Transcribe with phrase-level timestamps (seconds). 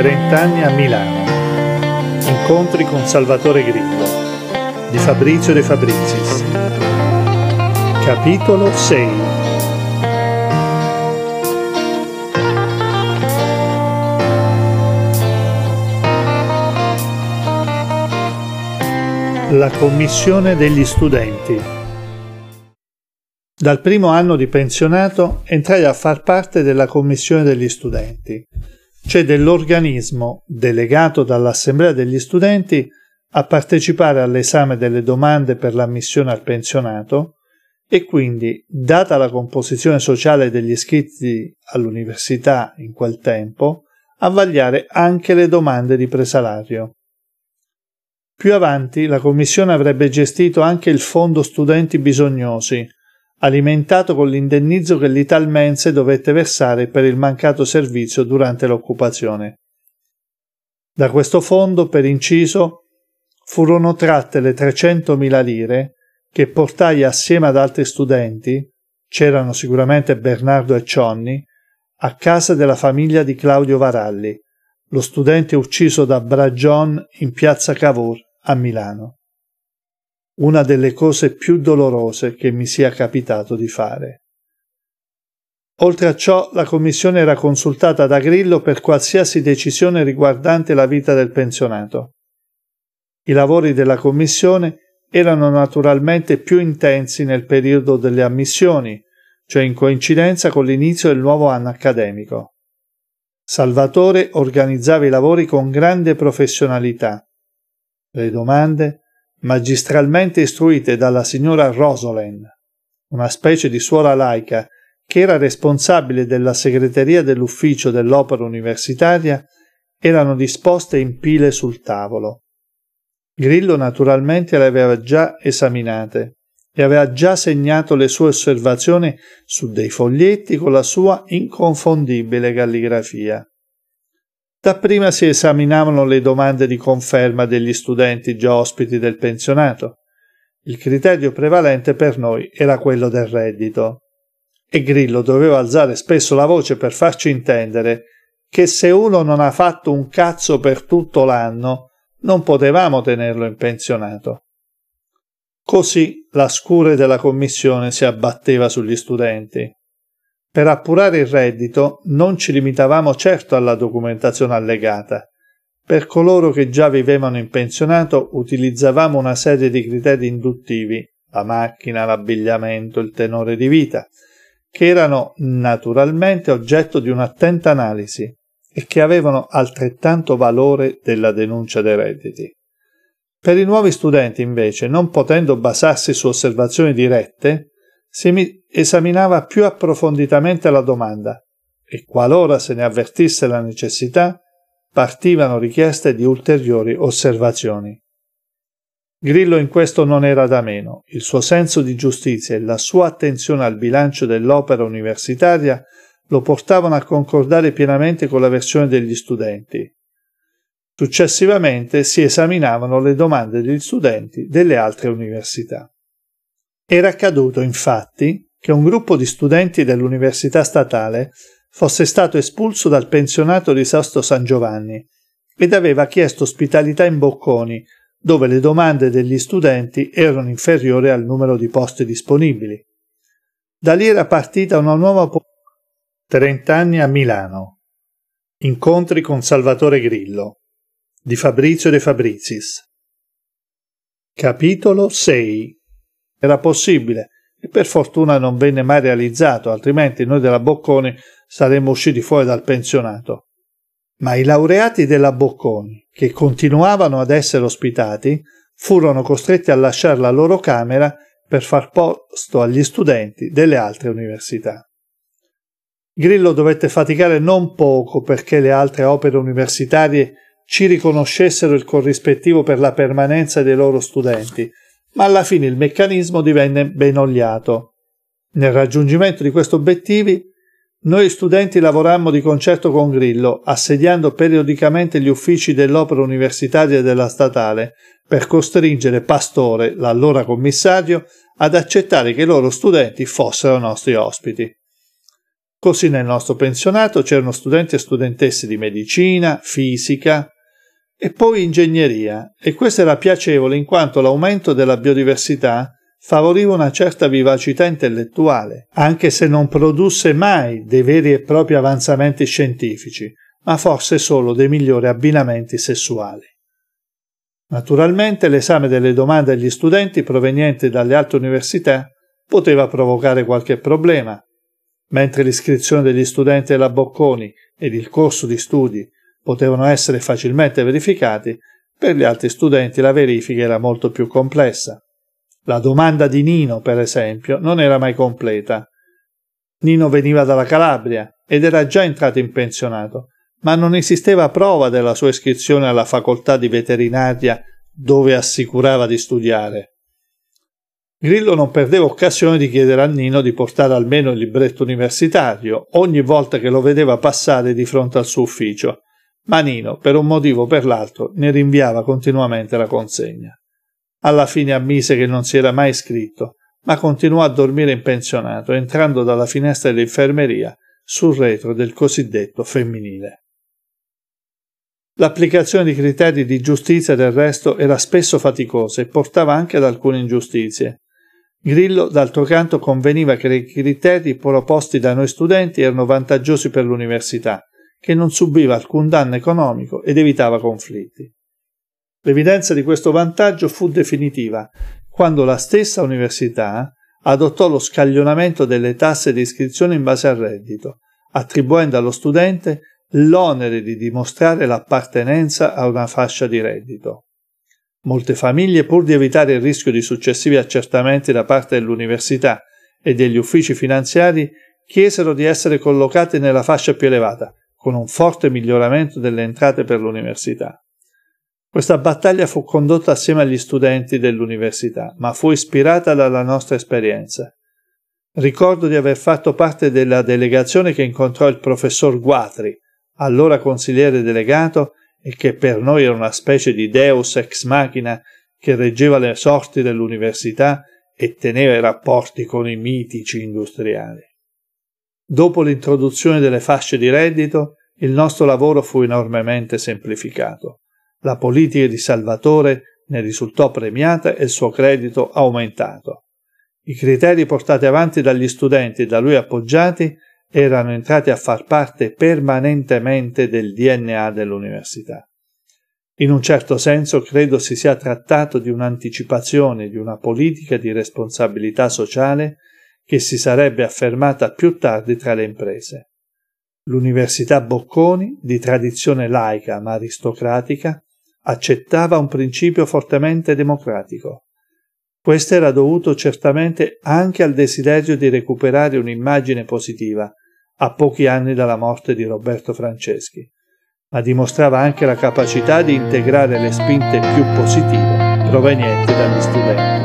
[0.00, 1.28] 30 anni a Milano.
[2.26, 4.06] Incontri con Salvatore Grillo
[4.88, 6.42] di Fabrizio De Fabrizis.
[8.06, 9.08] Capitolo 6
[19.50, 21.60] La commissione degli studenti
[23.54, 28.42] dal primo anno di pensionato entrai a far parte della commissione degli studenti,
[29.10, 32.88] cioè dell'organismo delegato dall'Assemblea degli studenti
[33.32, 37.38] a partecipare all'esame delle domande per l'ammissione al pensionato
[37.88, 43.82] e quindi, data la composizione sociale degli iscritti all'università in quel tempo,
[44.18, 46.92] a vagliare anche le domande di presalario.
[48.36, 52.86] Più avanti la Commissione avrebbe gestito anche il Fondo Studenti Bisognosi,
[53.42, 59.60] alimentato con l'indennizzo che l'Italmense dovette versare per il mancato servizio durante l'occupazione.
[60.92, 62.86] Da questo fondo, per inciso,
[63.44, 65.94] furono tratte le 300.000 lire
[66.30, 68.68] che portai assieme ad altri studenti,
[69.08, 71.42] c'erano sicuramente Bernardo e Cionny,
[72.02, 74.38] a casa della famiglia di Claudio Varalli,
[74.90, 79.19] lo studente ucciso da Bragion in piazza Cavour a Milano
[80.40, 84.22] una delle cose più dolorose che mi sia capitato di fare.
[85.82, 91.14] Oltre a ciò, la commissione era consultata da Grillo per qualsiasi decisione riguardante la vita
[91.14, 92.12] del pensionato.
[93.24, 99.02] I lavori della commissione erano naturalmente più intensi nel periodo delle ammissioni,
[99.46, 102.54] cioè in coincidenza con l'inizio del nuovo anno accademico.
[103.42, 107.26] Salvatore organizzava i lavori con grande professionalità.
[108.12, 108.99] Le domande,
[109.40, 112.42] magistralmente istruite dalla signora Rosolen,
[113.12, 114.66] una specie di suora laica
[115.06, 119.44] che era responsabile della segreteria dell'ufficio dell'opera universitaria,
[119.98, 122.42] erano disposte in pile sul tavolo.
[123.34, 126.36] Grillo naturalmente le aveva già esaminate
[126.72, 133.44] e aveva già segnato le sue osservazioni su dei foglietti con la sua inconfondibile calligrafia.
[134.62, 140.00] Dapprima si esaminavano le domande di conferma degli studenti già ospiti del pensionato.
[140.64, 144.00] Il criterio prevalente per noi era quello del reddito.
[144.68, 148.04] E Grillo doveva alzare spesso la voce per farci intendere
[148.50, 153.56] che se uno non ha fatto un cazzo per tutto l'anno, non potevamo tenerlo in
[153.56, 154.42] pensionato.
[155.62, 159.72] Così la scure della commissione si abbatteva sugli studenti.
[160.52, 165.28] Per appurare il reddito non ci limitavamo certo alla documentazione allegata.
[165.84, 172.04] Per coloro che già vivevano in pensionato utilizzavamo una serie di criteri induttivi, la macchina,
[172.04, 174.08] l'abbigliamento, il tenore di vita,
[174.70, 178.32] che erano naturalmente oggetto di un'attenta analisi
[178.72, 182.52] e che avevano altrettanto valore della denuncia dei redditi.
[183.40, 187.69] Per i nuovi studenti, invece, non potendo basarsi su osservazioni dirette,
[188.10, 191.42] si esaminava più approfonditamente la domanda
[191.84, 194.40] e qualora se ne avvertisse la necessità,
[194.92, 198.00] partivano richieste di ulteriori osservazioni.
[199.22, 203.06] Grillo in questo non era da meno, il suo senso di giustizia e la sua
[203.06, 205.82] attenzione al bilancio dell'opera universitaria
[206.28, 209.92] lo portavano a concordare pienamente con la versione degli studenti.
[210.94, 215.92] Successivamente si esaminavano le domande degli studenti delle altre università.
[216.92, 221.30] Era accaduto, infatti, che un gruppo di studenti dell'Università statale
[221.70, 225.06] fosse stato espulso dal pensionato di Sasto San Giovanni
[225.56, 227.80] ed aveva chiesto ospitalità in Bocconi,
[228.18, 232.84] dove le domande degli studenti erano inferiori al numero di posti disponibili.
[233.78, 235.44] Da lì era partita una nuova po-
[236.26, 237.82] 30 anni a Milano.
[238.62, 240.62] Incontri con Salvatore Grillo
[241.22, 242.82] di Fabrizio De Fabrizis.
[244.34, 245.79] Capitolo 6
[246.40, 247.30] era possibile
[247.60, 251.14] e per fortuna non venne mai realizzato, altrimenti noi della Bocconi
[251.46, 253.48] saremmo usciti fuori dal pensionato.
[254.20, 258.42] Ma i laureati della Bocconi, che continuavano ad essere ospitati,
[258.74, 261.14] furono costretti a lasciare la loro camera
[261.46, 264.84] per far posto agli studenti delle altre università.
[266.12, 270.34] Grillo dovette faticare non poco perché le altre opere universitarie
[270.64, 274.70] ci riconoscessero il corrispettivo per la permanenza dei loro studenti,
[275.14, 277.94] ma alla fine il meccanismo divenne ben oliato.
[278.52, 280.48] Nel raggiungimento di questi obiettivi,
[281.02, 287.28] noi studenti lavorammo di concerto con Grillo, assediando periodicamente gli uffici dell'opera universitaria e della
[287.28, 287.94] statale
[288.26, 291.24] per costringere Pastore, l'allora commissario,
[291.56, 294.70] ad accettare che i loro studenti fossero nostri ospiti.
[295.78, 300.50] Così nel nostro pensionato c'erano studenti e studentesse di medicina, fisica
[301.22, 307.28] e poi ingegneria e questo era piacevole in quanto l'aumento della biodiversità favoriva una certa
[307.28, 313.30] vivacità intellettuale, anche se non produsse mai dei veri e propri avanzamenti scientifici,
[313.64, 316.46] ma forse solo dei migliori abbinamenti sessuali.
[317.68, 322.08] Naturalmente l'esame delle domande agli studenti provenienti dalle altre università
[322.46, 324.42] poteva provocare qualche problema,
[325.08, 329.06] mentre l'iscrizione degli studenti alla Bocconi ed il corso di studi
[329.42, 331.58] potevano essere facilmente verificati,
[331.98, 335.02] per gli altri studenti la verifica era molto più complessa.
[335.64, 338.88] La domanda di Nino, per esempio, non era mai completa.
[339.80, 343.28] Nino veniva dalla Calabria ed era già entrato in pensionato,
[343.60, 347.62] ma non esisteva prova della sua iscrizione alla facoltà di veterinaria
[347.92, 349.96] dove assicurava di studiare.
[351.18, 356.22] Grillo non perdeva occasione di chiedere a Nino di portare almeno il libretto universitario ogni
[356.22, 359.02] volta che lo vedeva passare di fronte al suo ufficio,
[359.50, 363.52] ma Nino, per un motivo o per l'altro, ne rinviava continuamente la consegna.
[364.20, 366.54] Alla fine ammise che non si era mai iscritto,
[366.84, 373.46] ma continuò a dormire in pensionato, entrando dalla finestra dell'infermeria sul retro del cosiddetto femminile.
[375.14, 380.18] L'applicazione di criteri di giustizia del resto era spesso faticosa e portava anche ad alcune
[380.18, 381.00] ingiustizie.
[381.60, 387.64] Grillo, d'altro canto, conveniva che i criteri proposti da noi studenti erano vantaggiosi per l'università,
[388.00, 391.30] che non subiva alcun danno economico ed evitava conflitti.
[392.22, 394.68] L'evidenza di questo vantaggio fu definitiva
[395.08, 396.92] quando la stessa università
[397.22, 401.00] adottò lo scaglionamento delle tasse di iscrizione in base al reddito,
[401.32, 402.80] attribuendo allo studente
[403.14, 407.26] l'onere di dimostrare l'appartenenza a una fascia di reddito.
[408.04, 412.62] Molte famiglie, pur di evitare il rischio di successivi accertamenti da parte dell'università
[413.02, 414.50] e degli uffici finanziari,
[414.86, 420.00] chiesero di essere collocate nella fascia più elevata, con un forte miglioramento delle entrate per
[420.00, 420.84] l'università.
[421.66, 427.56] Questa battaglia fu condotta assieme agli studenti dell'università, ma fu ispirata dalla nostra esperienza.
[428.34, 432.78] Ricordo di aver fatto parte della delegazione che incontrò il professor Guatri,
[433.16, 434.92] allora consigliere delegato
[435.22, 438.20] e che per noi era una specie di deus ex machina
[438.58, 440.84] che reggeva le sorti dell'università
[441.16, 444.20] e teneva i rapporti con i mitici industriali.
[445.32, 450.80] Dopo l'introduzione delle fasce di reddito, il nostro lavoro fu enormemente semplificato.
[451.20, 456.24] La politica di Salvatore ne risultò premiata e il suo credito aumentato.
[456.86, 460.12] I criteri portati avanti dagli studenti e da lui appoggiati
[460.50, 465.28] erano entrati a far parte permanentemente del DNA dell'università.
[466.16, 471.88] In un certo senso credo si sia trattato di un'anticipazione di una politica di responsabilità
[471.88, 472.56] sociale
[473.10, 476.10] che si sarebbe affermata più tardi tra le imprese.
[476.84, 481.02] L'Università Bocconi, di tradizione laica ma aristocratica,
[481.46, 484.44] accettava un principio fortemente democratico.
[485.20, 490.32] Questo era dovuto certamente anche al desiderio di recuperare un'immagine positiva
[490.76, 493.44] a pochi anni dalla morte di Roberto Franceschi,
[494.10, 499.99] ma dimostrava anche la capacità di integrare le spinte più positive provenienti dagli studenti.